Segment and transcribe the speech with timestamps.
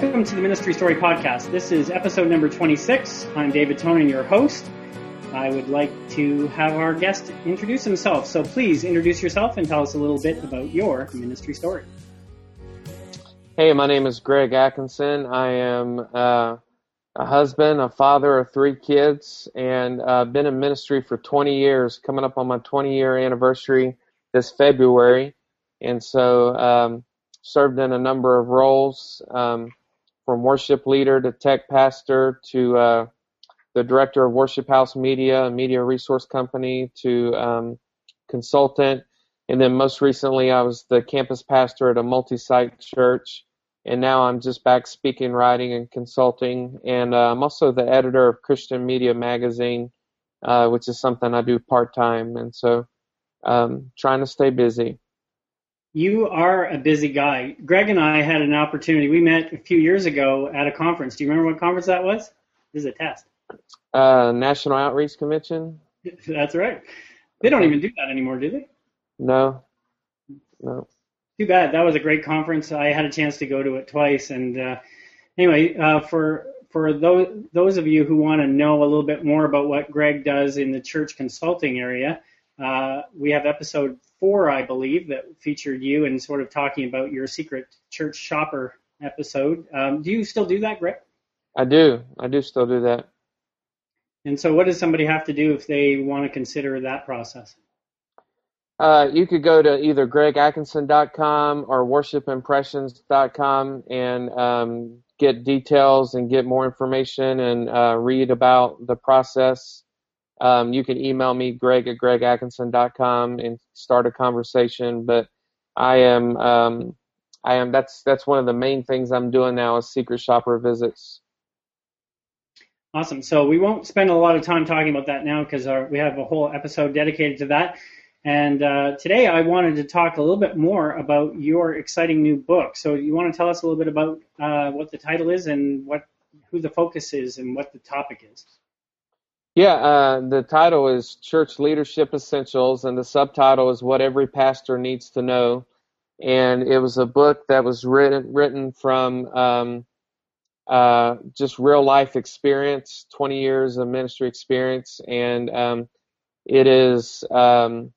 [0.00, 1.50] Welcome to the Ministry Story Podcast.
[1.50, 3.26] This is episode number 26.
[3.36, 4.64] I'm David Tonin, your host.
[5.34, 8.24] I would like to have our guest introduce himself.
[8.24, 11.84] So please introduce yourself and tell us a little bit about your ministry story.
[13.58, 15.26] Hey, my name is Greg Atkinson.
[15.26, 16.56] I am uh,
[17.16, 21.98] a husband, a father of three kids, and uh, been in ministry for 20 years,
[21.98, 23.98] coming up on my 20 year anniversary
[24.32, 25.34] this February.
[25.82, 27.04] And so, um,
[27.42, 29.70] served in a number of roles um,
[30.30, 33.06] from worship leader to tech pastor to uh,
[33.74, 37.78] the director of Worship House Media, a media resource company, to um,
[38.28, 39.02] consultant.
[39.48, 43.44] And then most recently, I was the campus pastor at a multi site church.
[43.84, 46.78] And now I'm just back speaking, writing, and consulting.
[46.86, 49.90] And uh, I'm also the editor of Christian Media Magazine,
[50.44, 52.36] uh, which is something I do part time.
[52.36, 52.86] And so,
[53.42, 55.00] um, trying to stay busy.
[55.92, 57.56] You are a busy guy.
[57.64, 59.08] Greg and I had an opportunity.
[59.08, 61.16] We met a few years ago at a conference.
[61.16, 62.30] Do you remember what conference that was?
[62.72, 63.26] This is a test.
[63.92, 65.80] Uh, National Outreach Convention.
[66.28, 66.82] That's right.
[67.40, 68.68] They don't even do that anymore, do they?
[69.18, 69.64] No.
[70.60, 70.86] No.
[71.40, 71.72] Too bad.
[71.72, 72.70] That was a great conference.
[72.70, 74.30] I had a chance to go to it twice.
[74.30, 74.76] And uh,
[75.38, 79.24] anyway, uh, for for those those of you who want to know a little bit
[79.24, 82.20] more about what Greg does in the church consulting area,
[82.62, 87.10] uh, we have episode four, I believe, that featured you and sort of talking about
[87.10, 89.66] your secret church shopper episode.
[89.74, 90.96] Um, do you still do that, Greg?
[91.56, 92.02] I do.
[92.18, 93.08] I do still do that.
[94.24, 97.56] And so, what does somebody have to do if they want to consider that process?
[98.78, 106.46] Uh, you could go to either gregatkinson.com or worshipimpressions.com and um, get details and get
[106.46, 109.84] more information and uh, read about the process.
[110.40, 115.04] Um, you can email me, greg at gregatkinson.com, and start a conversation.
[115.04, 115.28] But
[115.76, 116.96] I am, um,
[117.44, 117.72] I am.
[117.72, 121.20] That's that's one of the main things I'm doing now is secret shopper visits.
[122.92, 123.22] Awesome.
[123.22, 126.18] So we won't spend a lot of time talking about that now because we have
[126.18, 127.78] a whole episode dedicated to that.
[128.24, 132.36] And uh, today I wanted to talk a little bit more about your exciting new
[132.36, 132.76] book.
[132.76, 135.46] So you want to tell us a little bit about uh, what the title is
[135.46, 136.04] and what
[136.50, 138.44] who the focus is and what the topic is.
[139.54, 144.78] Yeah, uh, the title is Church Leadership Essentials, and the subtitle is What Every Pastor
[144.78, 145.66] Needs to Know.
[146.22, 149.86] And it was a book that was written written from um,
[150.68, 155.88] uh, just real life experience, 20 years of ministry experience, and um,
[156.46, 157.92] it is um,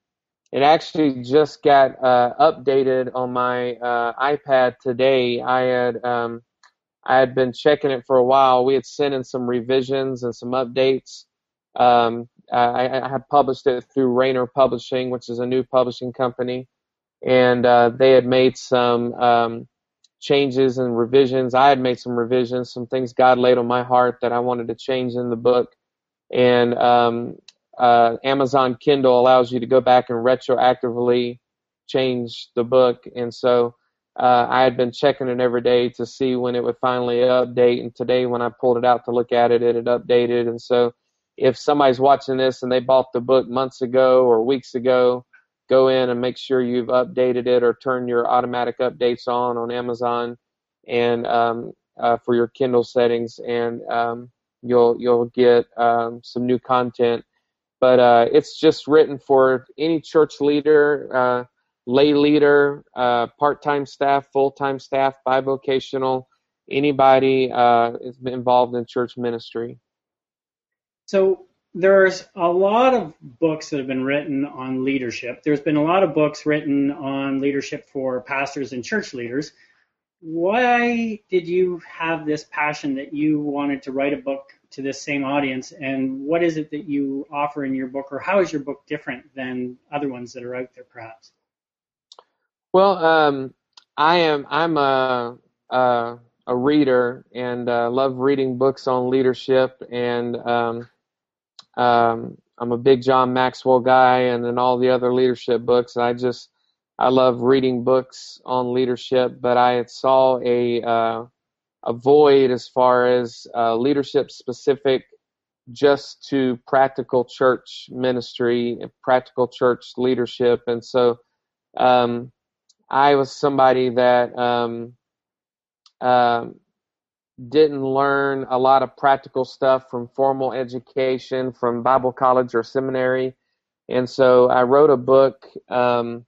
[0.51, 5.41] it actually just got uh, updated on my uh, iPad today.
[5.41, 6.41] I had um,
[7.05, 8.65] I had been checking it for a while.
[8.65, 11.25] We had sent in some revisions and some updates
[11.75, 16.67] um, I, I had published it through Rainer Publishing, which is a new publishing company,
[17.25, 19.67] and uh, they had made some um,
[20.19, 21.53] changes and revisions.
[21.53, 24.67] I had made some revisions, some things God laid on my heart that I wanted
[24.67, 25.73] to change in the book.
[26.31, 27.35] And um,
[27.77, 31.39] uh, Amazon Kindle allows you to go back and retroactively
[31.87, 33.75] change the book, and so
[34.19, 37.81] uh, I had been checking it every day to see when it would finally update.
[37.81, 40.61] And today, when I pulled it out to look at it, it had updated, and
[40.61, 40.93] so
[41.37, 45.25] if somebody's watching this and they bought the book months ago or weeks ago,
[45.69, 49.71] go in and make sure you've updated it or turn your automatic updates on on
[49.71, 50.37] Amazon
[50.87, 54.29] and um, uh, for your Kindle settings, and um,
[54.61, 57.23] you'll you'll get um, some new content.
[57.79, 61.43] But uh, it's just written for any church leader, uh,
[61.85, 66.23] lay leader, uh, part-time staff, full-time staff, bivocational,
[66.71, 67.91] anybody uh,
[68.25, 69.79] involved in church ministry.
[71.05, 75.43] So there's a lot of books that have been written on leadership.
[75.43, 79.51] There's been a lot of books written on leadership for pastors and church leaders.
[80.19, 85.01] Why did you have this passion that you wanted to write a book to this
[85.01, 85.71] same audience?
[85.71, 88.83] And what is it that you offer in your book, or how is your book
[88.87, 91.31] different than other ones that are out there, perhaps?
[92.71, 93.53] Well, um,
[93.97, 94.47] I am.
[94.49, 95.37] I'm a,
[95.69, 96.17] a,
[96.47, 100.89] a reader and uh, love reading books on leadership and um,
[101.77, 105.97] um, I'm a big John Maxwell guy, and then all the other leadership books.
[105.97, 106.49] I just
[106.99, 111.25] I love reading books on leadership, but I saw a uh,
[111.85, 115.03] a void as far as uh, leadership specific,
[115.71, 121.17] just to practical church ministry, practical church leadership, and so
[121.77, 122.31] um,
[122.89, 124.93] I was somebody that um,
[126.01, 126.59] um,
[127.49, 133.35] didn't learn a lot of practical stuff from formal education, from Bible college or seminary.
[133.89, 136.25] And so I wrote a book um,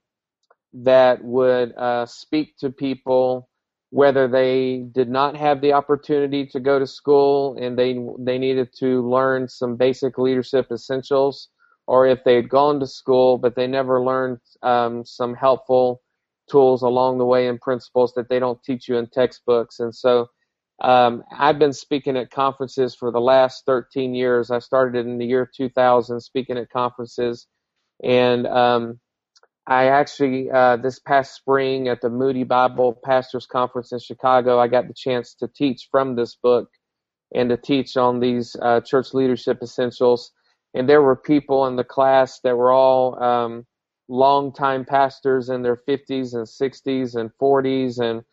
[0.74, 3.50] that would uh, speak to people
[3.92, 8.69] whether they did not have the opportunity to go to school and they they needed
[8.80, 11.50] to learn some basic leadership essentials,
[11.88, 16.01] or if they had gone to school but they never learned um, some helpful
[16.51, 19.80] tools along the way and principles that they don't teach you in textbooks.
[19.80, 20.30] And so
[20.81, 24.51] um, I've been speaking at conferences for the last 13 years.
[24.51, 27.48] I started in the year 2000 speaking at conferences,
[28.04, 29.00] and um,
[29.68, 34.68] I actually, uh, this past spring at the Moody Bible Pastors Conference in Chicago, I
[34.68, 36.69] got the chance to teach from this book
[37.33, 40.31] and to teach on these uh, church leadership essentials.
[40.75, 43.66] And there were people in the class that were all um,
[44.07, 48.24] longtime pastors in their 50s and 60s and 40s and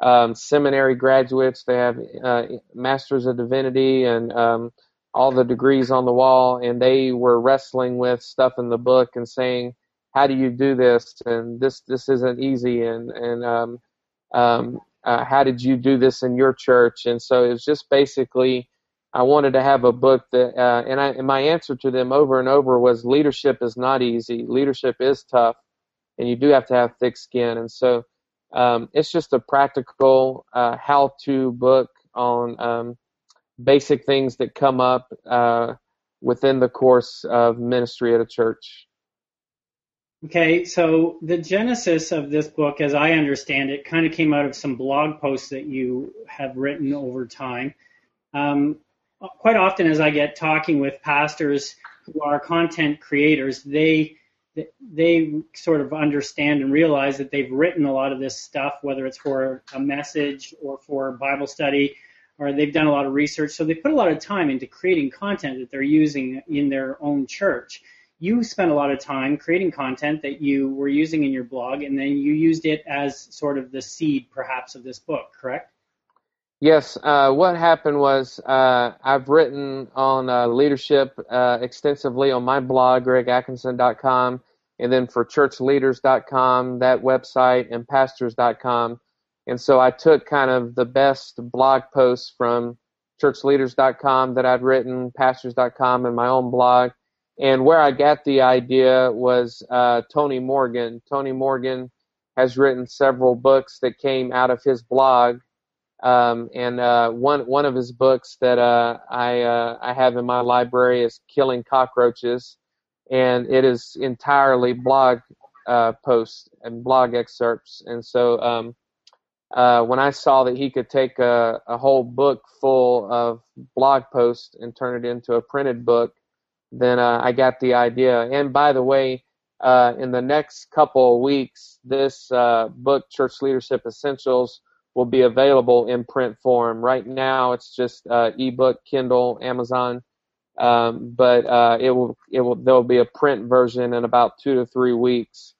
[0.00, 1.64] um, seminary graduates.
[1.64, 2.42] They have uh,
[2.74, 4.72] masters of divinity and um,
[5.14, 9.10] all the degrees on the wall, and they were wrestling with stuff in the book
[9.16, 9.74] and saying,
[10.14, 11.14] how do you do this?
[11.26, 12.82] And this this isn't easy.
[12.82, 13.78] And and um,
[14.34, 17.06] um, uh, how did you do this in your church?
[17.06, 18.68] And so it was just basically,
[19.14, 22.12] I wanted to have a book that, uh, and I and my answer to them
[22.12, 24.44] over and over was, leadership is not easy.
[24.46, 25.56] Leadership is tough,
[26.18, 27.58] and you do have to have thick skin.
[27.58, 28.04] And so
[28.52, 32.98] um, it's just a practical uh, how-to book on um,
[33.62, 35.74] basic things that come up uh,
[36.20, 38.86] within the course of ministry at a church.
[40.26, 44.44] Okay, so the genesis of this book, as I understand it, kind of came out
[44.44, 47.72] of some blog posts that you have written over time.
[48.34, 48.76] Um,
[49.18, 51.74] quite often, as I get talking with pastors
[52.04, 54.16] who are content creators, they
[54.80, 59.06] they sort of understand and realize that they've written a lot of this stuff, whether
[59.06, 61.96] it's for a message or for Bible study,
[62.38, 63.52] or they've done a lot of research.
[63.52, 67.02] So they put a lot of time into creating content that they're using in their
[67.02, 67.82] own church
[68.20, 71.82] you spent a lot of time creating content that you were using in your blog,
[71.82, 75.72] and then you used it as sort of the seed, perhaps, of this book, correct?
[76.60, 76.98] Yes.
[77.02, 83.06] Uh, what happened was uh, I've written on uh, leadership uh, extensively on my blog,
[83.06, 84.42] gregatkinson.com,
[84.80, 88.98] and then for churchleaders.com, that website, and pastors.com.
[89.46, 92.78] And so I took kind of the best blog posts from
[93.22, 96.92] churchleaders.com that I'd written, pastors.com, and my own blog,
[97.38, 101.02] and where I got the idea was uh, Tony Morgan.
[101.08, 101.90] Tony Morgan
[102.36, 105.40] has written several books that came out of his blog.
[106.02, 110.24] Um, and uh, one one of his books that uh, I uh, I have in
[110.24, 112.56] my library is Killing Cockroaches,
[113.10, 115.18] and it is entirely blog
[115.66, 117.82] uh, posts and blog excerpts.
[117.86, 118.74] And so um,
[119.54, 123.40] uh, when I saw that he could take a, a whole book full of
[123.74, 126.14] blog posts and turn it into a printed book,
[126.72, 128.30] then uh, I got the idea.
[128.30, 129.24] And by the way,
[129.60, 134.60] uh, in the next couple of weeks, this uh, book, Church Leadership Essentials,
[134.94, 136.80] will be available in print form.
[136.80, 140.02] Right now, it's just uh, ebook, Kindle, Amazon,
[140.58, 144.38] um, but uh, it will it will there will be a print version in about
[144.42, 145.54] two to three weeks.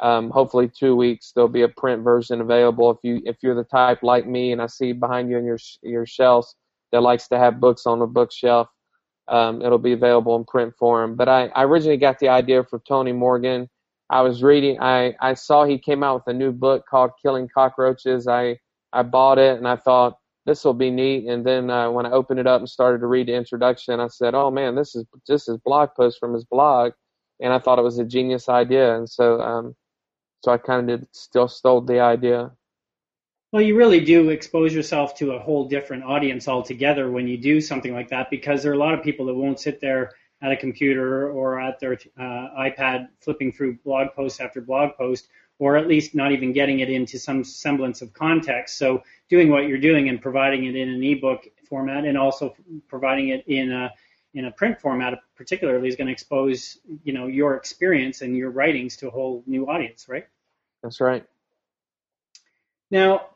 [0.00, 2.90] Um, hopefully, two weeks there'll be a print version available.
[2.90, 5.58] If you if you're the type like me, and I see behind you in your
[5.82, 6.54] your shelves
[6.92, 8.68] that likes to have books on the bookshelf,
[9.28, 11.16] um, it'll be available in print form.
[11.16, 13.68] But I, I originally got the idea from Tony Morgan.
[14.08, 17.48] I was reading, I, I saw he came out with a new book called Killing
[17.52, 18.28] Cockroaches.
[18.28, 18.58] I,
[18.92, 21.26] I bought it and I thought this will be neat.
[21.26, 24.06] And then uh, when I opened it up and started to read the introduction, I
[24.06, 26.92] said, oh man, this is just his blog post from his blog.
[27.40, 28.96] And I thought it was a genius idea.
[28.96, 29.74] And so, um,
[30.42, 32.52] so I kind of still stole the idea.
[33.52, 37.60] Well, you really do expose yourself to a whole different audience altogether when you do
[37.60, 40.12] something like that because there are a lot of people that won't sit there
[40.42, 45.28] at a computer or at their uh, iPad flipping through blog post after blog post
[45.58, 48.76] or at least not even getting it into some semblance of context.
[48.76, 52.54] So doing what you're doing and providing it in an ebook format and also
[52.88, 53.92] providing it in a
[54.34, 58.50] in a print format particularly is going to expose you know your experience and your
[58.50, 60.26] writings to a whole new audience, right?
[60.82, 61.26] That's right.
[62.90, 63.28] Now,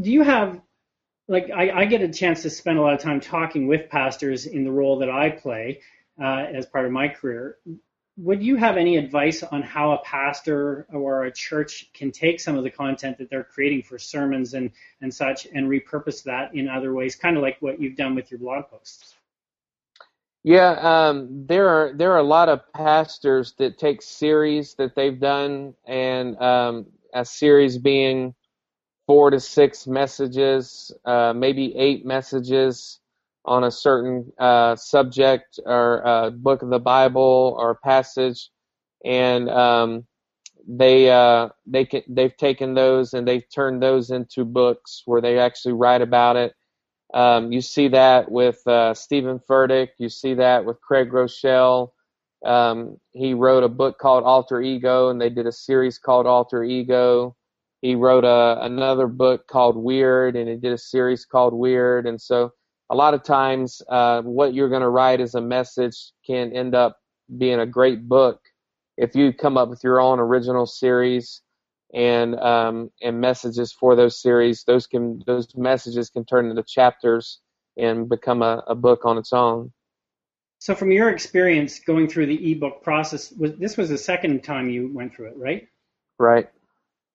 [0.00, 0.60] do you have
[1.28, 4.46] like I, I, get a chance to spend a lot of time talking with pastors
[4.46, 5.82] in the role that I play
[6.20, 7.58] uh, as part of my career.
[8.18, 12.58] Would you have any advice on how a pastor or a church can take some
[12.58, 16.68] of the content that they're creating for sermons and, and such and repurpose that in
[16.68, 19.14] other ways, kind of like what you've done with your blog posts?
[20.42, 25.18] Yeah, um, there are there are a lot of pastors that take series that they've
[25.18, 28.34] done, and um, a series being
[29.06, 32.98] four to six messages, uh, maybe eight messages
[33.48, 38.50] on a certain uh, subject or uh, book of the Bible or passage,
[39.04, 40.06] and um,
[40.68, 45.38] they uh, they can, they've taken those and they've turned those into books where they
[45.38, 46.54] actually write about it.
[47.14, 49.88] Um, you see that with uh, Steven Furtick.
[49.98, 51.92] You see that with Craig Groeschel.
[52.44, 56.62] Um, he wrote a book called Alter Ego, and they did a series called Alter
[56.62, 57.34] Ego.
[57.80, 62.06] He wrote a, another book called Weird, and he did a series called Weird.
[62.06, 62.52] And so,
[62.90, 66.74] a lot of times, uh, what you're going to write as a message can end
[66.74, 66.98] up
[67.36, 68.40] being a great book
[68.96, 71.42] if you come up with your own original series
[71.94, 74.64] and um, and messages for those series.
[74.64, 77.40] Those can those messages can turn into chapters
[77.76, 79.72] and become a, a book on its own.
[80.58, 84.68] So, from your experience going through the ebook process, was, this was the second time
[84.68, 85.68] you went through it, right?
[86.18, 86.48] Right.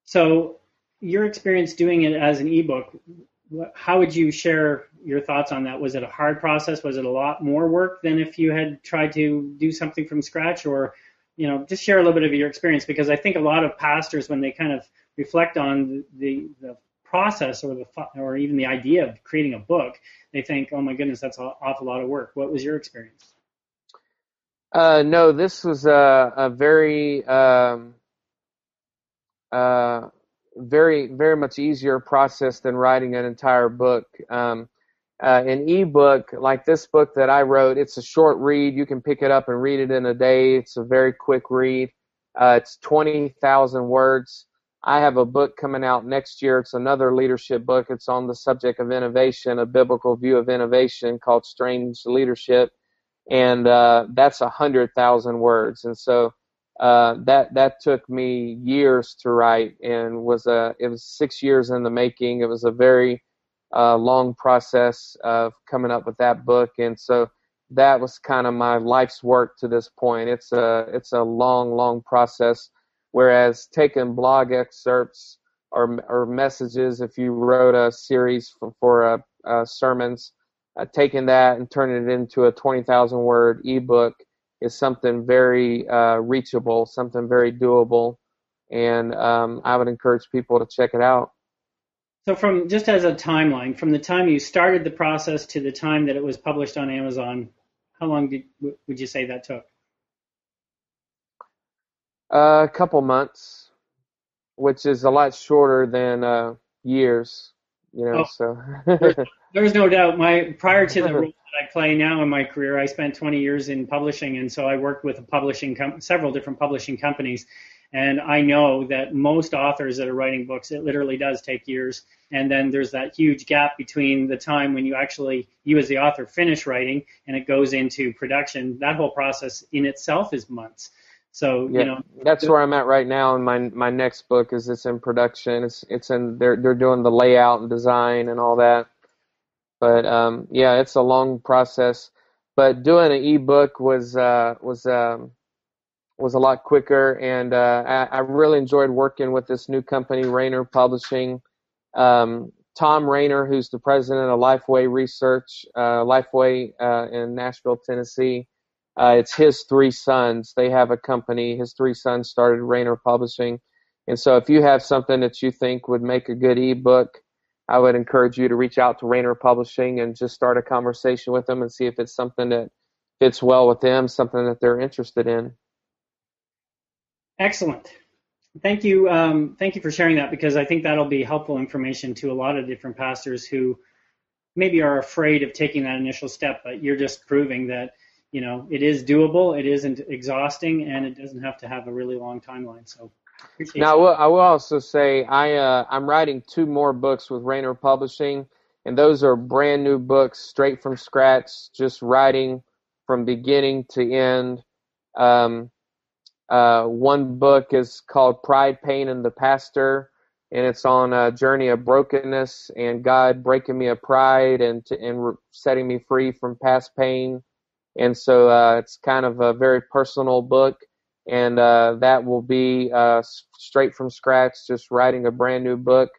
[0.05, 0.59] So,
[1.01, 2.95] your experience doing it as an ebook,
[3.73, 5.79] how would you share your thoughts on that?
[5.79, 6.83] Was it a hard process?
[6.83, 10.21] Was it a lot more work than if you had tried to do something from
[10.21, 10.65] scratch?
[10.65, 10.93] Or,
[11.35, 13.63] you know, just share a little bit of your experience because I think a lot
[13.63, 18.57] of pastors, when they kind of reflect on the, the process or the or even
[18.57, 19.99] the idea of creating a book,
[20.31, 23.33] they think, "Oh my goodness, that's an awful lot of work." What was your experience?
[24.71, 27.93] Uh, no, this was a, a very, um,
[29.51, 30.09] uh,
[30.55, 34.05] very, very much easier process than writing an entire book.
[34.29, 34.69] Um,
[35.21, 38.75] uh, an ebook like this book that I wrote, it's a short read.
[38.75, 40.55] You can pick it up and read it in a day.
[40.55, 41.89] It's a very quick read.
[42.39, 44.47] Uh, it's 20,000 words.
[44.83, 46.59] I have a book coming out next year.
[46.59, 47.87] It's another leadership book.
[47.89, 52.71] It's on the subject of innovation, a biblical view of innovation called Strange Leadership
[53.29, 55.85] and uh, that's a hundred thousand words.
[55.85, 56.33] And so
[56.79, 61.69] uh, that that took me years to write, and was a it was six years
[61.69, 62.41] in the making.
[62.41, 63.23] It was a very
[63.75, 67.29] uh, long process of coming up with that book, and so
[67.71, 70.29] that was kind of my life's work to this point.
[70.29, 72.69] It's a it's a long, long process.
[73.11, 75.37] Whereas taking blog excerpts
[75.71, 80.33] or or messages, if you wrote a series for, for uh, sermons
[80.79, 84.15] uh, taking that and turning it into a 20,000 word ebook
[84.63, 88.17] is something very uh, reachable, something very doable,
[88.71, 91.31] and um, I would encourage people to check it out.
[92.25, 95.71] So, from just as a timeline, from the time you started the process to the
[95.71, 97.49] time that it was published on Amazon,
[97.99, 98.43] how long did,
[98.87, 99.65] would you say that took?
[102.33, 103.69] Uh, a couple months,
[104.55, 107.52] which is a lot shorter than uh, years.
[107.93, 110.17] You know, oh, so there's no doubt.
[110.17, 113.39] My prior to the role that I play now in my career, I spent 20
[113.39, 117.45] years in publishing, and so I worked with a publishing com- several different publishing companies.
[117.93, 122.01] And I know that most authors that are writing books, it literally does take years.
[122.31, 125.99] And then there's that huge gap between the time when you actually, you as the
[125.99, 128.79] author, finish writing and it goes into production.
[128.79, 130.89] That whole process in itself is months.
[131.33, 133.33] So yeah, you know, that's where I'm at right now.
[133.35, 135.63] And my my next book is it's in production.
[135.63, 138.87] It's it's in they're they're doing the layout and design and all that.
[139.79, 142.11] But um, yeah, it's a long process.
[142.55, 145.31] But doing an ebook was uh, was um,
[146.19, 150.25] was a lot quicker, and uh, I, I really enjoyed working with this new company,
[150.25, 151.41] Rainer Publishing.
[151.95, 158.47] Um, Thom Rainer, who's the president of Lifeway Research, uh, Lifeway uh, in Nashville, Tennessee
[158.99, 160.53] uh, it's his three sons.
[160.55, 161.57] They have a company.
[161.57, 163.59] His three sons started Rainer Publishing.
[164.07, 167.19] And so if you have something that you think would make a good ebook,
[167.69, 171.33] I would encourage you to reach out to Rainer Publishing and just start a conversation
[171.33, 172.69] with them and see if it's something that
[173.19, 175.53] fits well with them, something that they're interested in.
[177.39, 177.87] Excellent.
[178.61, 179.09] Thank you.
[179.09, 182.33] Um, thank you for sharing that because I think that'll be helpful information to a
[182.33, 183.79] lot of different pastors who
[184.55, 187.93] maybe are afraid of taking that initial step, but you're just proving that
[188.33, 191.93] you know, it is doable, it isn't exhausting, and it doesn't have to have a
[191.93, 192.89] really long timeline.
[192.89, 193.11] So
[193.75, 198.47] now, I will, also say I uh, I'm writing two more books with Rainer Publishing,
[198.85, 202.63] and those are brand new books, straight from scratch, just writing
[203.05, 204.63] from beginning to end.
[205.15, 205.69] Um,
[206.49, 210.09] uh, one book is called Pride, Pain, and the Pastor,
[210.51, 214.99] and it's on a journey of brokenness and God breaking me of pride and to,
[214.99, 217.43] and re- setting me free from past pain
[217.97, 220.77] and so uh, it's kind of a very personal book,
[221.29, 223.21] and uh, that will be uh,
[223.57, 226.09] straight from scratch, just writing a brand new book.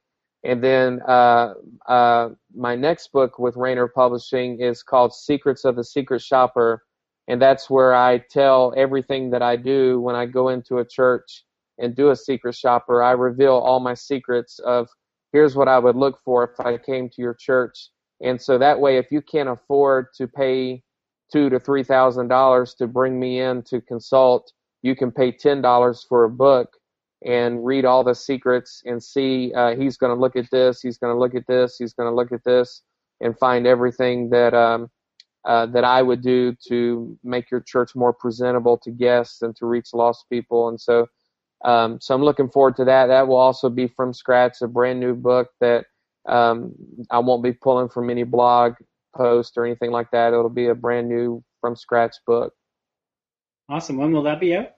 [0.44, 1.54] And then uh,
[1.88, 6.82] uh, my next book with Rainer Publishing is called Secrets of the Secret Shopper,
[7.28, 11.44] and that's where I tell everything that I do when I go into a church
[11.78, 13.02] and do a secret shopper.
[13.02, 14.88] I reveal all my secrets of
[15.32, 17.90] here's what I would look for if I came to your church.
[18.22, 20.82] And so that way, if you can't afford to pay
[21.34, 25.60] two to three thousand dollars to bring me in to consult, you can pay ten
[25.60, 26.68] dollars for a book,
[27.26, 30.98] and read all the secrets and see uh, he's going to look at this, he's
[30.98, 32.82] going to look at this, he's going to look at this,
[33.20, 34.88] and find everything that um,
[35.44, 39.66] uh, that I would do to make your church more presentable to guests and to
[39.66, 40.68] reach lost people.
[40.68, 41.06] And so,
[41.64, 43.08] um, so I'm looking forward to that.
[43.08, 45.86] That will also be from scratch, a brand new book that
[46.28, 46.72] um,
[47.10, 48.74] I won't be pulling from any blog
[49.14, 50.32] post or anything like that.
[50.32, 52.52] It'll be a brand new from scratch book.
[53.68, 53.96] Awesome.
[53.96, 54.72] When will that be out?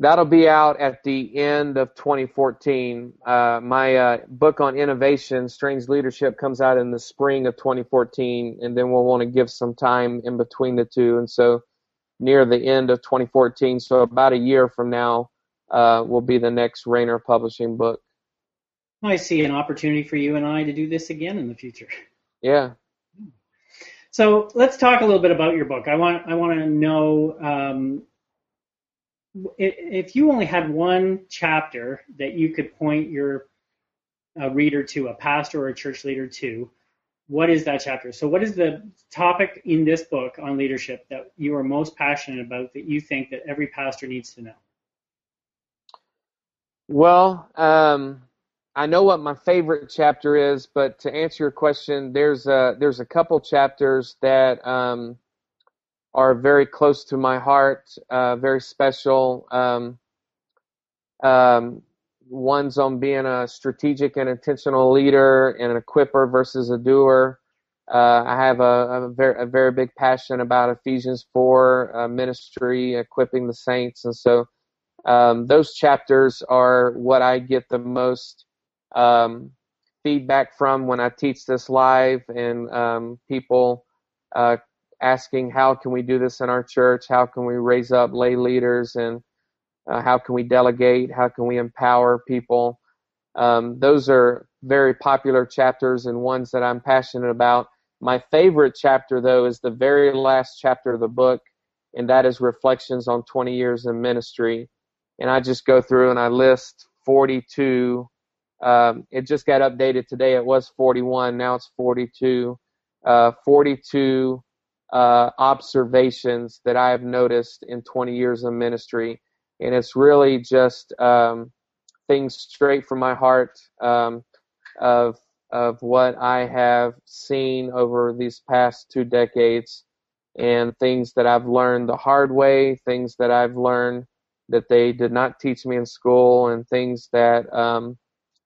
[0.00, 3.14] That'll be out at the end of 2014.
[3.26, 8.58] Uh, my uh, book on innovation, Strange Leadership, comes out in the spring of 2014,
[8.62, 11.18] and then we'll want to give some time in between the two.
[11.18, 11.62] And so,
[12.20, 15.30] near the end of 2014, so about a year from now,
[15.70, 18.00] uh, will be the next Rainer Publishing book.
[19.02, 21.88] I see an opportunity for you and I to do this again in the future.
[22.42, 22.72] Yeah.
[24.10, 25.86] So let's talk a little bit about your book.
[25.88, 28.02] I want I want to know um,
[29.58, 33.46] if you only had one chapter that you could point your
[34.40, 36.70] uh, reader to, a pastor or a church leader to,
[37.28, 38.10] what is that chapter?
[38.10, 42.40] So, what is the topic in this book on leadership that you are most passionate
[42.40, 44.54] about that you think that every pastor needs to know?
[46.88, 48.22] Well, um,
[48.78, 53.00] I know what my favorite chapter is, but to answer your question, there's a there's
[53.00, 55.18] a couple chapters that um,
[56.14, 59.48] are very close to my heart, uh, very special.
[59.50, 59.98] Um,
[61.24, 61.82] um,
[62.30, 67.40] one's on being a strategic and intentional leader and an equiper versus a doer.
[67.92, 72.94] Uh, I have a, a, very, a very big passion about Ephesians 4 uh, ministry,
[72.94, 74.04] equipping the saints.
[74.04, 74.46] And so
[75.04, 78.44] um, those chapters are what I get the most
[78.94, 79.50] um,
[80.02, 83.84] feedback from when I teach this live, and um, people
[84.34, 84.56] uh,
[85.00, 87.04] asking how can we do this in our church?
[87.08, 89.22] How can we raise up lay leaders and
[89.90, 91.10] uh, how can we delegate?
[91.12, 92.78] How can we empower people?
[93.36, 97.68] Um, those are very popular chapters and ones that I'm passionate about.
[98.00, 101.40] My favorite chapter, though, is the very last chapter of the book,
[101.94, 104.68] and that is Reflections on 20 Years in Ministry.
[105.20, 108.08] And I just go through and I list 42.
[108.62, 110.34] Um, it just got updated today.
[110.34, 111.36] It was 41.
[111.36, 112.58] Now it's 42.
[113.04, 114.42] Uh, 42
[114.92, 119.20] uh, observations that I have noticed in 20 years of ministry,
[119.60, 121.52] and it's really just um,
[122.08, 124.24] things straight from my heart um,
[124.80, 125.16] of
[125.50, 129.84] of what I have seen over these past two decades,
[130.38, 134.04] and things that I've learned the hard way, things that I've learned
[134.50, 137.96] that they did not teach me in school, and things that um,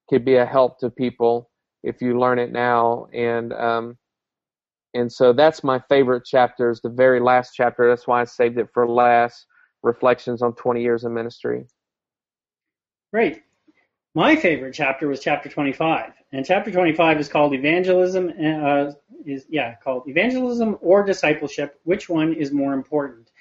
[0.09, 1.49] could be a help to people
[1.83, 3.07] if you learn it now.
[3.13, 3.97] And um,
[4.93, 7.89] and so that's my favorite chapter is the very last chapter.
[7.89, 9.47] That's why i saved it for last
[9.81, 11.65] reflections on 20 years of ministry.
[13.11, 13.43] Great.
[14.15, 18.91] My favorite chapter was chapter 25 and chapter 25 is called evangelism uh,
[19.25, 23.31] is yeah called evangelism or discipleship which one is more important?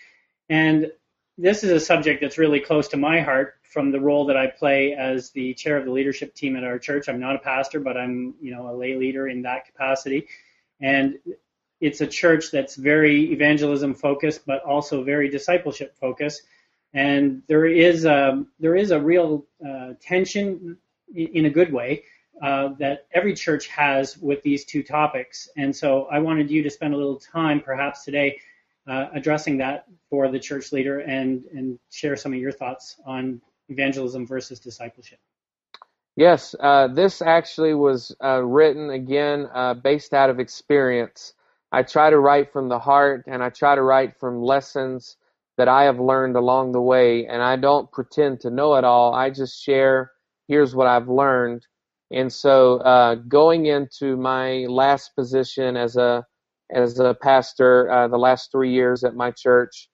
[0.49, 0.91] And
[1.39, 4.47] this is a subject that's really close to my heart from the role that I
[4.49, 7.09] play as the chair of the leadership team at our church.
[7.09, 10.29] I'm not a pastor, but I'm, you know, a lay leader in that capacity.
[10.81, 11.19] And
[11.81, 16.43] it's a church that's very evangelism focused, but also very discipleship focused.
[16.93, 20.77] And there is a, there is a real uh, tension
[21.15, 22.05] in a good way
[22.43, 25.49] uh, that every church has with these two topics.
[25.57, 28.39] And so I wanted you to spend a little time, perhaps today,
[28.89, 33.41] uh, addressing that for the church leader and and share some of your thoughts on
[33.69, 35.19] evangelism versus discipleship.
[36.17, 41.33] Yes, uh, this actually was uh, written again uh, based out of experience.
[41.73, 45.17] I try to write from the heart and I try to write from lessons
[45.57, 47.27] that I have learned along the way.
[47.27, 49.15] And I don't pretend to know it all.
[49.15, 50.13] I just share,
[50.49, 51.67] here's what I've learned.
[52.11, 56.27] And so, uh, going into my last position as a
[56.73, 59.89] as a pastor, uh, the last three years at my church,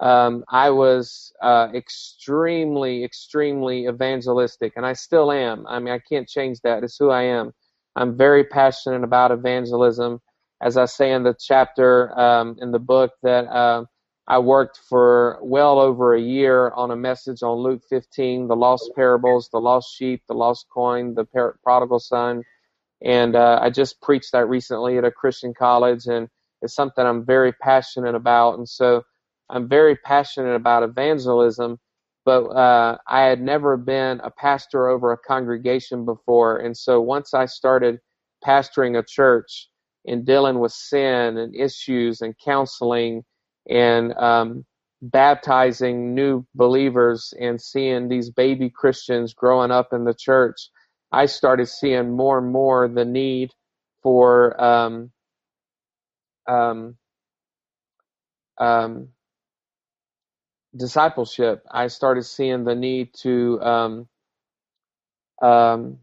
[0.00, 5.66] um, I was uh, extremely, extremely evangelistic, and I still am.
[5.68, 6.82] I mean, I can't change that.
[6.82, 7.52] It's who I am.
[7.96, 10.20] I'm very passionate about evangelism.
[10.62, 13.84] As I say in the chapter um, in the book, that uh,
[14.28, 18.92] I worked for well over a year on a message on Luke 15, the lost
[18.94, 22.42] parables, the lost sheep, the lost coin, the par- prodigal son,
[23.04, 26.28] and uh, I just preached that recently at a Christian college, and
[26.62, 28.58] it's something I'm very passionate about.
[28.58, 29.02] And so
[29.50, 31.78] I'm very passionate about evangelism,
[32.24, 36.58] but uh, I had never been a pastor over a congregation before.
[36.58, 37.98] And so once I started
[38.44, 39.68] pastoring a church
[40.06, 43.24] and dealing with sin and issues and counseling
[43.68, 44.64] and um,
[45.02, 50.70] baptizing new believers and seeing these baby Christians growing up in the church,
[51.12, 53.52] I started seeing more and more the need
[54.02, 55.12] for um,
[56.48, 56.96] um,
[58.58, 59.08] um,
[60.76, 61.64] discipleship.
[61.70, 64.08] I started seeing the need to um,
[65.42, 65.98] um,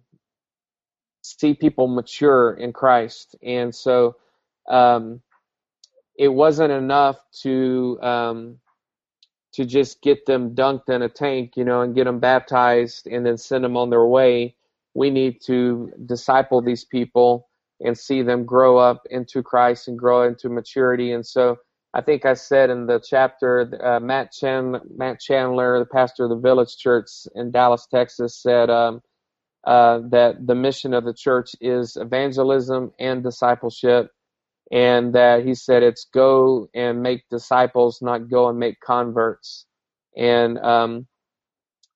[1.23, 4.17] see people mature in Christ, and so
[4.69, 5.21] um,
[6.17, 8.55] it wasn't enough to
[9.53, 13.25] to just get them dunked in a tank, you know, and get them baptized and
[13.25, 14.55] then send them on their way.
[14.93, 17.49] We need to disciple these people
[17.81, 21.11] and see them grow up into Christ and grow into maturity.
[21.13, 21.57] And so
[21.93, 26.29] I think I said in the chapter, uh, Matt, Chan, Matt Chandler, the pastor of
[26.31, 29.01] the Village Church in Dallas, Texas, said um,
[29.65, 34.09] uh, that the mission of the church is evangelism and discipleship
[34.71, 39.65] and that he said it's go and make disciples, not go and make converts.
[40.17, 41.07] And um,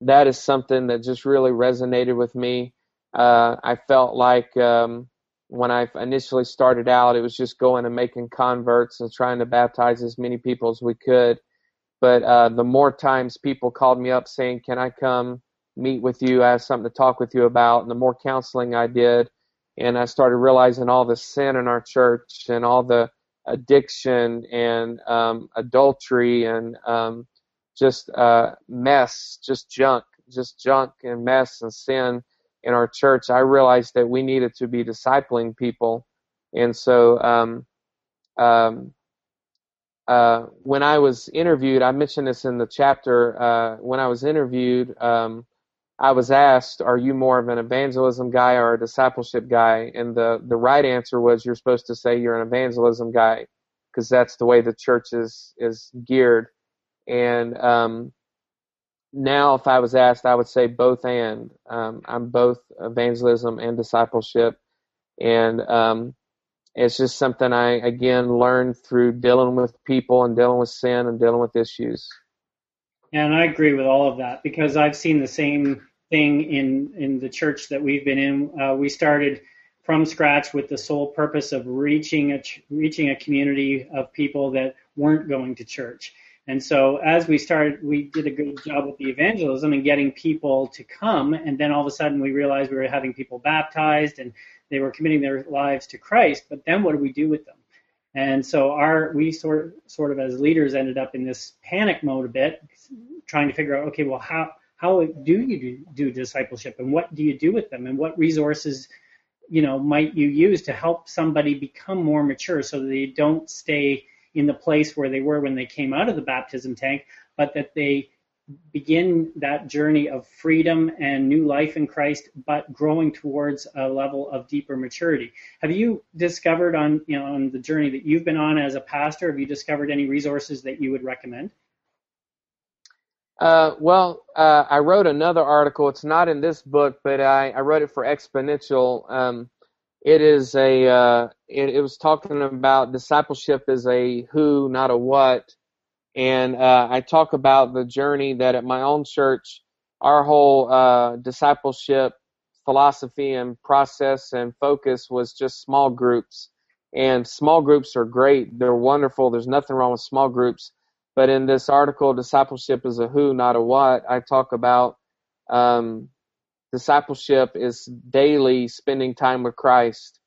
[0.02, 2.74] that is something that just really resonated with me.
[3.13, 5.08] Uh, I felt like um,
[5.49, 9.45] when I initially started out, it was just going and making converts and trying to
[9.45, 11.39] baptize as many people as we could.
[12.02, 15.41] But uh, the more times people called me up saying, Can I come
[15.78, 16.43] meet with you?
[16.43, 17.82] I have something to talk with you about.
[17.82, 19.30] And the more counseling I did,
[19.78, 23.10] and I started realizing all the sin in our church and all the
[23.47, 27.28] addiction and um, adultery and um,
[27.78, 32.23] just uh, mess, just junk, just junk and mess and sin
[32.63, 33.30] in our church.
[33.30, 36.06] I realized that we needed to be discipling people,
[36.54, 37.65] and so um,
[38.38, 38.93] um,
[40.08, 43.41] uh, when I was interviewed, I mentioned this in the chapter.
[43.41, 45.45] Uh, when I was interviewed, um,
[45.99, 50.15] I was asked, "Are you more of an evangelism guy or a discipleship guy?" And
[50.15, 53.47] the the right answer was, "You're supposed to say you're an evangelism guy,
[53.91, 56.47] because that's the way the church is is geared."
[57.08, 58.13] And um,
[59.13, 61.52] now, if I was asked, I would say both and.
[61.69, 64.60] Um, I'm both evangelism and discipleship,
[65.21, 66.15] and um,
[66.76, 71.19] it's just something I again learned through dealing with people and dealing with sin and
[71.19, 72.10] dealing with issues.
[73.13, 77.19] And I agree with all of that because I've seen the same thing in in
[77.19, 78.60] the church that we've been in.
[78.60, 79.41] Uh, we started
[79.84, 84.76] from scratch with the sole purpose of reaching a reaching a community of people that
[84.95, 86.13] weren't going to church.
[86.48, 90.12] And so as we started, we did a good job with the evangelism and getting
[90.12, 91.34] people to come.
[91.34, 94.34] And then all of a sudden we realized we were having people baptized and
[94.70, 96.46] they were committing their lives to Christ.
[96.50, 97.56] But then what do we do with them?
[98.16, 102.26] And so our we sort sort of as leaders ended up in this panic mode
[102.26, 102.62] a bit,
[103.26, 107.14] trying to figure out okay, well how how do you do, do discipleship and what
[107.16, 108.90] do you do with them and what resources
[109.50, 114.06] you know might you use to help somebody become more mature so they don't stay
[114.34, 117.06] in the place where they were when they came out of the baptism tank,
[117.38, 118.10] but that they
[118.74, 124.30] begin that journey of freedom and new life in Christ, but growing towards a level
[124.30, 125.32] of deeper maturity.
[125.62, 128.82] Have you discovered on you know on the journey that you've been on as a
[128.82, 129.30] pastor?
[129.30, 131.52] Have you discovered any resources that you would recommend?
[133.39, 135.89] Uh, well, uh, I wrote another article.
[135.89, 139.10] It's not in this book, but I, I wrote it for Exponential.
[139.12, 139.50] Um,
[140.04, 144.98] it is a uh, it, it was talking about discipleship is a who, not a
[144.98, 145.46] what
[146.16, 149.63] and uh, I talk about the journey that at my own church,
[150.02, 152.13] our whole uh, discipleship
[152.66, 156.50] philosophy and process and focus was just small groups.
[156.96, 159.32] And small groups are great; they're wonderful.
[159.32, 160.74] There's nothing wrong with small groups.
[161.16, 164.04] But in this article, discipleship is a who, not a what.
[164.10, 164.98] I talk about
[165.50, 166.10] um,
[166.74, 170.20] discipleship is daily spending time with Christ,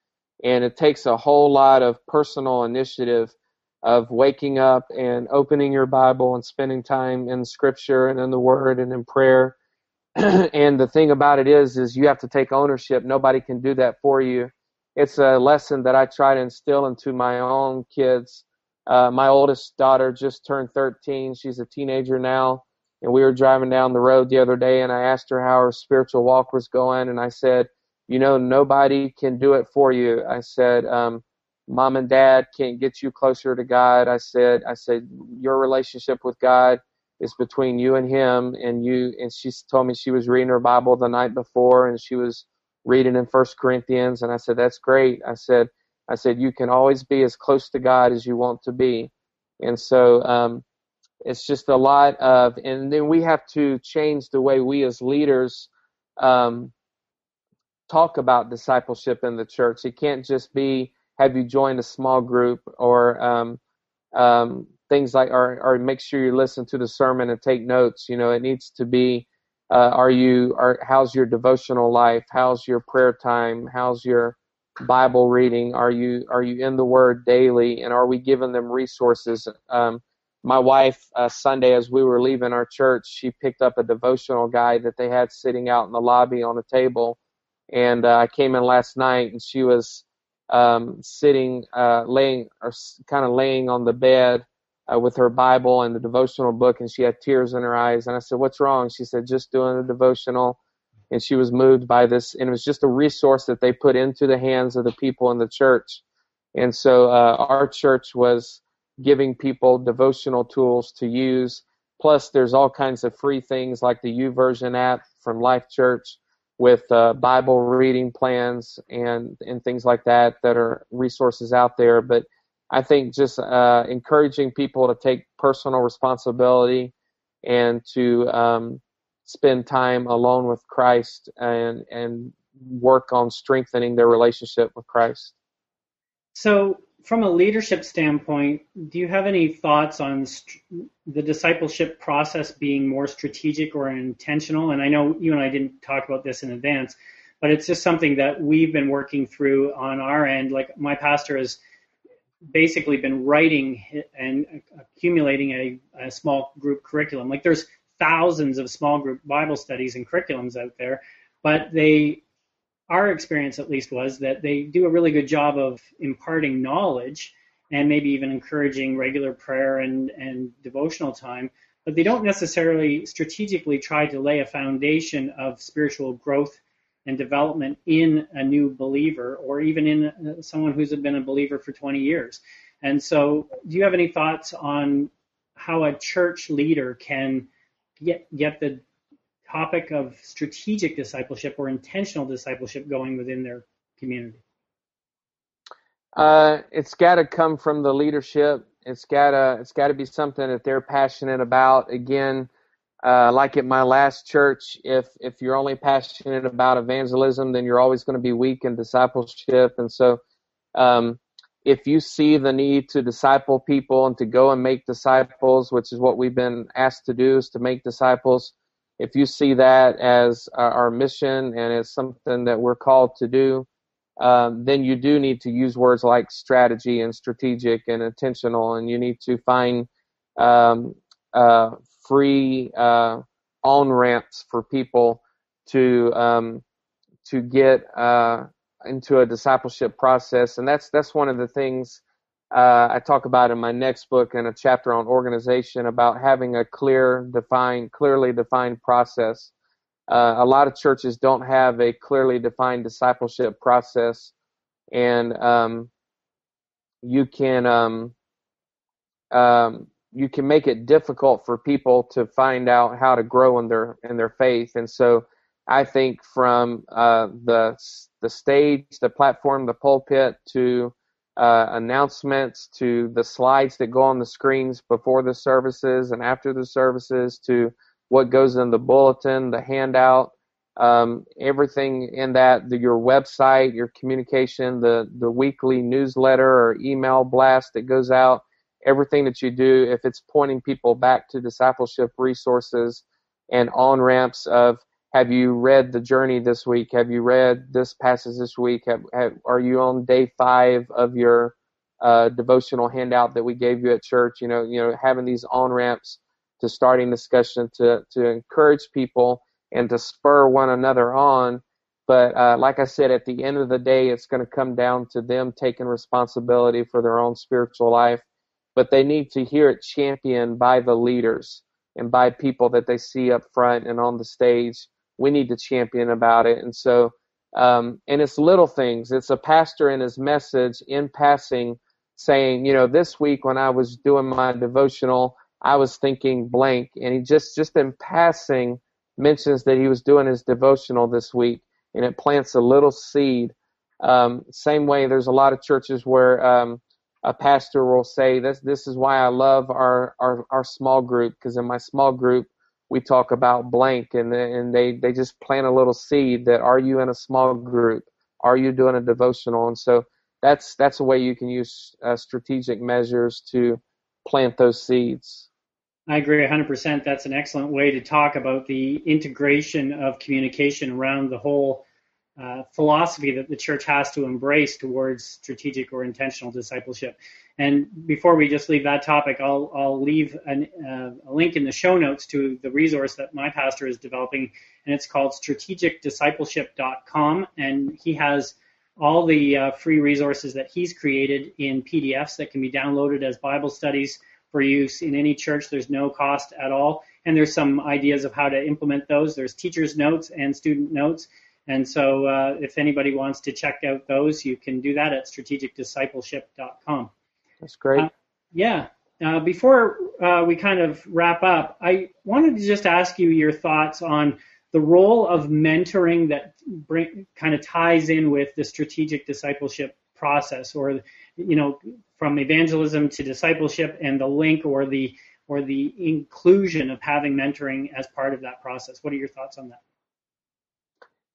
[0.45, 3.35] and it takes a whole lot of personal initiative
[3.83, 8.39] of waking up and opening your Bible and spending time in Scripture and in the
[8.41, 9.57] Word and in prayer.
[10.17, 13.05] and the thing about it is, is you have to take ownership.
[13.05, 14.49] Nobody can do that for you.
[14.95, 18.45] It's a lesson that I try to instill into my own kids.
[18.87, 21.35] Uh, my oldest daughter just turned 13.
[21.35, 22.63] She's a teenager now.
[23.07, 25.61] And we were driving down the road the other day, and I asked her how
[25.62, 27.09] her spiritual walk was going.
[27.09, 27.69] And I said,
[28.09, 30.27] You know, nobody can do it for you.
[30.27, 31.25] I said, um,
[31.69, 34.09] mom and dad can't get you closer to God.
[34.09, 35.09] I said, I said,
[35.40, 36.81] your relationship with God
[37.21, 39.14] is between you and him and you.
[39.21, 42.47] And she told me she was reading her Bible the night before and she was
[42.87, 44.23] reading in first Corinthians.
[44.23, 45.23] And I said, that's great.
[45.29, 45.69] I said,
[46.11, 49.11] I said, you can always be as close to God as you want to be.
[49.62, 50.64] And so, um,
[51.25, 55.01] it's just a lot of, and then we have to change the way we as
[55.03, 55.69] leaders,
[56.21, 56.73] um,
[57.91, 59.85] talk about discipleship in the church.
[59.85, 63.59] It can't just be, have you joined a small group or um,
[64.17, 68.07] um, things like or or make sure you listen to the sermon and take notes.
[68.09, 69.29] You know, it needs to be.
[69.73, 72.25] Uh, are you are how's your devotional life?
[72.31, 73.69] How's your prayer time?
[73.73, 74.37] How's your
[74.89, 75.75] Bible reading?
[75.75, 77.83] Are you are you in the Word daily?
[77.83, 79.49] And are we giving them resources?
[79.71, 80.01] Um,
[80.47, 84.47] my wife uh, Sunday, as we were leaving our church, she picked up a devotional
[84.47, 87.19] guide that they had sitting out in the lobby on a table,
[87.73, 90.05] and uh, I came in last night, and she was
[90.51, 92.73] um, sitting, uh, laying, or
[93.09, 94.47] kind of laying on the bed
[94.87, 98.07] uh, with her Bible and the devotional book, and she had tears in her eyes.
[98.07, 100.61] And I said, "What's wrong?" She said, "Just doing the devotional."
[101.11, 103.97] And she was moved by this, and it was just a resource that they put
[103.97, 106.03] into the hands of the people in the church.
[106.55, 108.63] And so uh, our church was
[109.03, 111.63] giving people devotional tools to use.
[112.01, 116.19] Plus, there's all kinds of free things like the YouVersion app from Life Church
[116.59, 122.01] with uh, Bible reading plans and and things like that that are resources out there.
[122.01, 122.25] But
[122.71, 126.93] I think just uh, encouraging people to take personal responsibility
[127.45, 128.81] and to um,
[129.25, 132.33] spend time alone with Christ and and
[132.69, 135.35] work on strengthening their relationship with Christ.
[136.35, 142.51] So, from a leadership standpoint, do you have any thoughts on st- the discipleship process
[142.51, 144.73] being more strategic or intentional?
[144.73, 146.97] And I know you and I didn't talk about this in advance,
[147.40, 150.51] but it's just something that we've been working through on our end.
[150.51, 151.59] Like my pastor has
[152.51, 153.85] basically been writing
[154.19, 157.29] and accumulating a, a small group curriculum.
[157.29, 157.66] Like there's
[158.01, 161.03] thousands of small group Bible studies and curriculums out there,
[161.45, 162.25] but they
[162.88, 167.35] our experience at least was that they do a really good job of imparting knowledge
[167.72, 171.51] and maybe even encouraging regular prayer and, and devotional time,
[171.85, 176.57] but they don't necessarily strategically try to lay a foundation of spiritual growth
[177.07, 181.72] and development in a new believer or even in someone who's been a believer for
[181.72, 182.40] 20 years.
[182.83, 185.11] And so, do you have any thoughts on
[185.55, 187.49] how a church leader can
[188.03, 188.81] get get the
[189.51, 193.65] topic of strategic discipleship or intentional discipleship going within their
[193.99, 194.39] community?
[196.17, 198.67] Uh, it's got to come from the leadership.
[198.87, 201.93] It's gotta it's got to be something that they're passionate about.
[201.93, 202.49] Again,
[203.05, 207.81] uh, like at my last church, if if you're only passionate about evangelism, then you're
[207.81, 209.75] always going to be weak in discipleship.
[209.79, 210.19] And so,
[210.75, 211.19] um,
[211.65, 215.93] if you see the need to disciple people and to go and make disciples, which
[215.93, 218.53] is what we've been asked to do, is to make disciples
[218.99, 223.67] if you see that as our mission and as something that we're called to do,
[224.21, 228.89] um, then you do need to use words like strategy and strategic and intentional, and
[228.89, 229.87] you need to find
[230.39, 230.95] um,
[231.35, 231.71] uh,
[232.09, 233.21] free uh,
[233.63, 235.21] on ramps for people
[235.67, 236.63] to um,
[237.27, 238.45] to get uh,
[238.87, 242.01] into a discipleship process, and that's that's one of the things
[242.55, 246.57] uh, I talk about in my next book and a chapter on organization about having
[246.57, 249.51] a clear, defined, clearly defined process.
[250.11, 254.33] Uh, a lot of churches don't have a clearly defined discipleship process,
[254.93, 255.91] and um,
[257.03, 258.15] you can um,
[259.33, 263.67] um, you can make it difficult for people to find out how to grow in
[263.67, 264.71] their in their faith.
[264.77, 265.27] And so,
[265.67, 267.77] I think from uh, the
[268.23, 270.95] the stage, the platform, the pulpit to
[271.37, 276.53] uh, announcements to the slides that go on the screens before the services and after
[276.53, 277.72] the services to
[278.09, 280.31] what goes in the bulletin, the handout,
[280.79, 287.25] um, everything in that, the, your website, your communication, the, the weekly newsletter or email
[287.25, 288.42] blast that goes out,
[288.87, 293.03] everything that you do, if it's pointing people back to discipleship resources
[293.51, 294.79] and on ramps of
[295.17, 296.89] have you read the journey this week?
[296.93, 298.83] Have you read this passage this week?
[298.87, 301.55] Have, have, are you on day five of your
[302.03, 304.43] uh, devotional handout that we gave you at church?
[304.43, 306.19] You know, you know, having these on ramps
[306.61, 309.41] to starting discussion to to encourage people
[309.73, 311.63] and to spur one another on.
[312.07, 314.75] But uh, like I said, at the end of the day, it's going to come
[314.75, 318.21] down to them taking responsibility for their own spiritual life.
[318.75, 321.63] But they need to hear it championed by the leaders
[321.97, 324.87] and by people that they see up front and on the stage
[325.19, 326.59] we need to champion about it.
[326.59, 327.11] And so,
[327.57, 329.13] um, and it's little things.
[329.13, 331.79] It's a pastor in his message in passing
[332.17, 336.91] saying, you know, this week when I was doing my devotional, I was thinking blank,
[336.97, 338.81] and he just just in passing
[339.19, 341.61] mentions that he was doing his devotional this week,
[341.95, 343.53] and it plants a little seed.
[344.03, 346.81] Um, same way, there's a lot of churches where um,
[347.25, 351.35] a pastor will say, "This this is why I love our our, our small group
[351.35, 352.47] because in my small group
[352.88, 356.79] we talk about blank and and they they just plant a little seed that are
[356.79, 358.05] you in a small group
[358.40, 360.05] are you doing a devotional and so
[360.42, 363.81] that's that's a way you can use uh, strategic measures to
[364.29, 365.49] plant those seeds.
[366.09, 367.03] I agree 100%.
[367.03, 371.85] That's an excellent way to talk about the integration of communication around the whole
[372.40, 377.18] uh, philosophy that the church has to embrace towards strategic or intentional discipleship.
[377.59, 381.64] And before we just leave that topic, I'll, I'll leave an, uh, a link in
[381.64, 384.53] the show notes to the resource that my pastor is developing,
[384.85, 387.46] and it's called strategicdiscipleship.com.
[387.57, 388.57] And he has
[388.99, 393.38] all the uh, free resources that he's created in PDFs that can be downloaded as
[393.38, 394.18] Bible studies
[394.53, 395.70] for use in any church.
[395.70, 397.05] There's no cost at all.
[397.25, 399.35] And there's some ideas of how to implement those.
[399.35, 401.29] There's teacher's notes and student notes.
[401.69, 405.27] And so uh, if anybody wants to check out those, you can do that at
[405.27, 407.11] strategicdiscipleship.com.
[407.61, 408.05] That's great.
[408.05, 408.09] Uh,
[408.53, 408.87] yeah.
[409.25, 413.53] Uh, before uh, we kind of wrap up, I wanted to just ask you your
[413.53, 414.39] thoughts on
[414.73, 420.75] the role of mentoring that bring, kind of ties in with the strategic discipleship process,
[420.75, 421.01] or
[421.37, 421.79] you know,
[422.19, 425.15] from evangelism to discipleship, and the link or the
[425.49, 429.03] or the inclusion of having mentoring as part of that process.
[429.03, 429.81] What are your thoughts on that?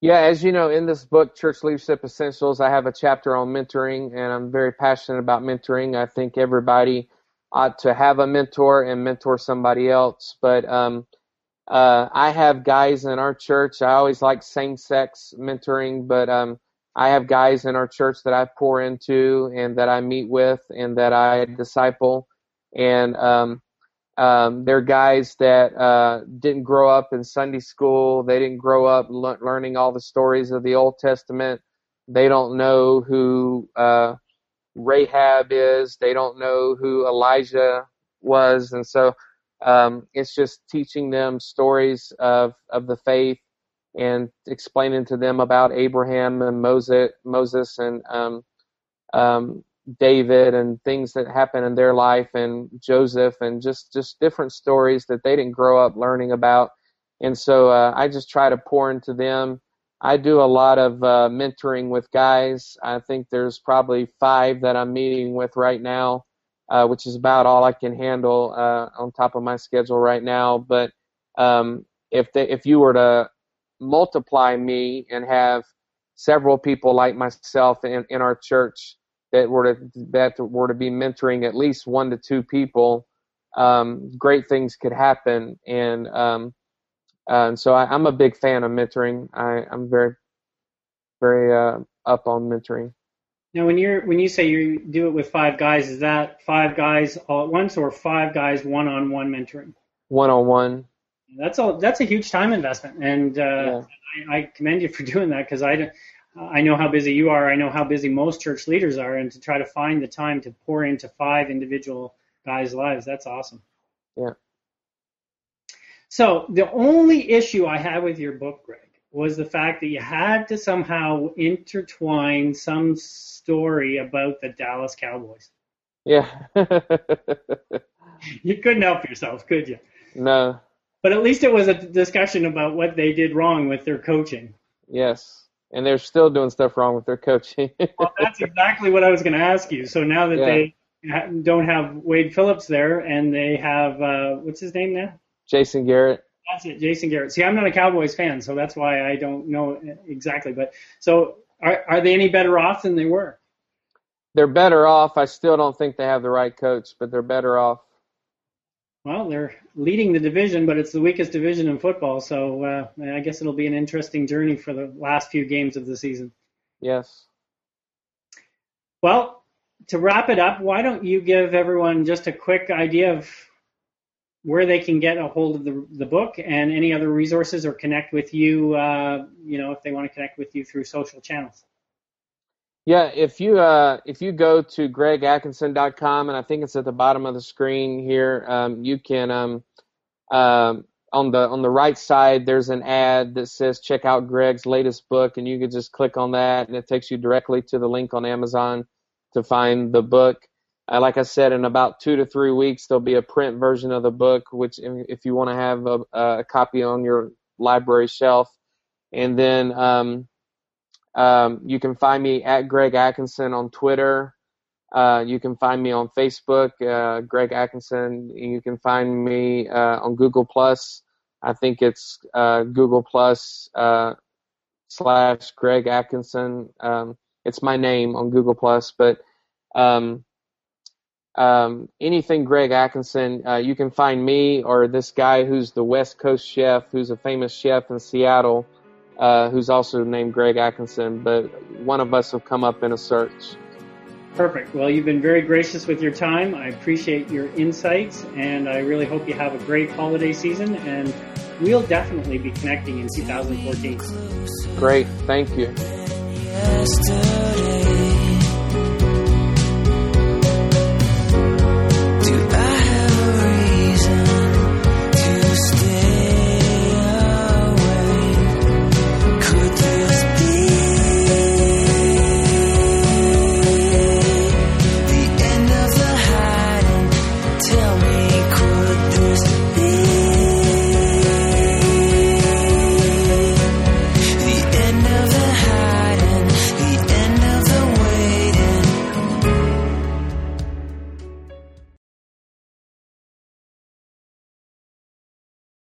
[0.02, 3.50] Yeah, as you know, in this book, Church Leadership Essentials, I have a chapter on
[3.50, 5.96] mentoring, and I'm very passionate about mentoring.
[5.96, 7.08] I think everybody
[7.52, 10.36] ought to have a mentor and mentor somebody else.
[10.42, 11.06] But um,
[11.68, 13.80] uh, I have guys in our church.
[13.80, 16.58] I always like same-sex mentoring, but um,
[16.96, 20.62] I have guys in our church that I pour into and that I meet with
[20.76, 22.26] and that I disciple.
[22.76, 23.62] And um,
[24.18, 28.22] um, they're guys that uh, didn't grow up in Sunday school.
[28.22, 31.60] They didn't grow up le- learning all the stories of the Old Testament.
[32.08, 34.14] They don't know who uh,
[34.74, 35.96] Rahab is.
[36.00, 37.86] They don't know who Elijah
[38.20, 39.14] was, and so
[39.64, 43.38] um, it's just teaching them stories of of the faith
[43.98, 48.42] and explaining to them about Abraham and Moses, Moses and um,
[49.12, 49.64] um,
[49.98, 55.06] David and things that happen in their life and Joseph and just just different stories
[55.06, 56.70] that they didn't grow up learning about.
[57.20, 59.60] And so uh, I just try to pour into them.
[60.00, 62.76] I do a lot of uh, mentoring with guys.
[62.82, 66.24] I think there's probably five that I'm meeting with right now,
[66.68, 70.22] uh, which is about all I can handle uh, on top of my schedule right
[70.22, 70.58] now.
[70.58, 70.90] But
[71.38, 73.30] um, if they, if you were to
[73.80, 75.62] multiply me and have
[76.16, 78.96] several people like myself in, in our church
[79.32, 83.06] that were to that were to be mentoring at least one to two people,
[83.56, 85.58] um, great things could happen.
[85.66, 86.54] And um,
[87.30, 89.28] uh, and so I, am a big fan of mentoring.
[89.32, 90.14] I, I'm very
[91.20, 92.92] very uh, up on mentoring.
[93.54, 96.74] Now, when you're when you say you do it with five guys, is that five
[96.74, 99.74] guys all at once, or five guys one-on-one mentoring?
[100.08, 100.86] One-on-one.
[101.38, 103.82] That's a that's a huge time investment, and uh, yeah.
[104.30, 105.90] I, I commend you for doing that because I
[106.36, 107.50] I know how busy you are.
[107.50, 110.40] I know how busy most church leaders are, and to try to find the time
[110.42, 112.14] to pour into five individual
[112.46, 113.62] guys' lives, that's awesome.
[114.16, 114.32] Yeah.
[116.08, 120.00] So the only issue I had with your book, Greg, was the fact that you
[120.00, 125.50] had to somehow intertwine some story about the Dallas Cowboys.
[126.04, 126.26] Yeah.
[128.42, 129.78] you couldn't help yourself, could you?
[130.14, 130.60] No.
[131.02, 134.54] But at least it was a discussion about what they did wrong with their coaching.
[134.88, 135.41] Yes
[135.72, 137.70] and they're still doing stuff wrong with their coaching.
[137.98, 139.86] well, that's exactly what I was going to ask you.
[139.86, 140.44] So now that yeah.
[140.44, 140.74] they
[141.42, 145.18] don't have Wade Phillips there, and they have uh, what's his name now?
[145.48, 146.24] Jason Garrett.
[146.50, 147.32] That's it, Jason Garrett.
[147.32, 150.52] See, I'm not a Cowboys fan, so that's why I don't know exactly.
[150.52, 153.38] But so, are are they any better off than they were?
[154.34, 155.16] They're better off.
[155.16, 157.80] I still don't think they have the right coach, but they're better off.
[159.04, 162.20] Well, they're leading the division, but it's the weakest division in football.
[162.20, 165.86] So uh, I guess it'll be an interesting journey for the last few games of
[165.86, 166.32] the season.
[166.80, 167.24] Yes.
[169.02, 169.42] Well,
[169.88, 173.28] to wrap it up, why don't you give everyone just a quick idea of
[174.44, 177.72] where they can get a hold of the, the book and any other resources or
[177.72, 181.20] connect with you, uh, you know, if they want to connect with you through social
[181.20, 181.64] channels?
[182.84, 186.92] Yeah, if you uh, if you go to gregatkinson.com and I think it's at the
[186.92, 189.62] bottom of the screen here, um, you can um,
[190.32, 194.66] um, on the on the right side there's an ad that says check out Greg's
[194.66, 197.78] latest book, and you can just click on that, and it takes you directly to
[197.78, 198.86] the link on Amazon
[199.34, 200.38] to find the book.
[200.90, 203.92] Uh, like I said, in about two to three weeks there'll be a print version
[203.92, 206.00] of the book, which if you want to have a,
[206.40, 207.30] a copy on your
[207.60, 208.48] library shelf,
[209.12, 210.28] and then um,
[211.14, 214.34] um, you can find me at Greg Atkinson on Twitter.
[214.92, 218.30] Uh, you can find me on Facebook, uh, Greg Atkinson.
[218.34, 221.02] You can find me uh, on Google Plus.
[221.42, 224.14] I think it's uh, Google Plus uh,
[224.88, 226.68] slash Greg Atkinson.
[226.80, 229.18] Um, it's my name on Google Plus, but
[229.74, 230.24] um,
[231.34, 236.18] um, anything Greg Atkinson, uh, you can find me or this guy who's the West
[236.18, 238.66] Coast chef, who's a famous chef in Seattle,
[239.18, 241.18] uh, who's also named Greg Atkinson.
[241.22, 241.44] But
[241.80, 243.56] one of us will come up in a search.
[244.34, 244.74] Perfect.
[244.74, 246.54] Well, you've been very gracious with your time.
[246.54, 250.76] I appreciate your insights, and I really hope you have a great holiday season.
[250.76, 251.12] And
[251.60, 254.00] we'll definitely be connecting in 2014.
[254.76, 255.06] Great.
[255.26, 255.66] Thank you.
[256.50, 257.91] Yesterday.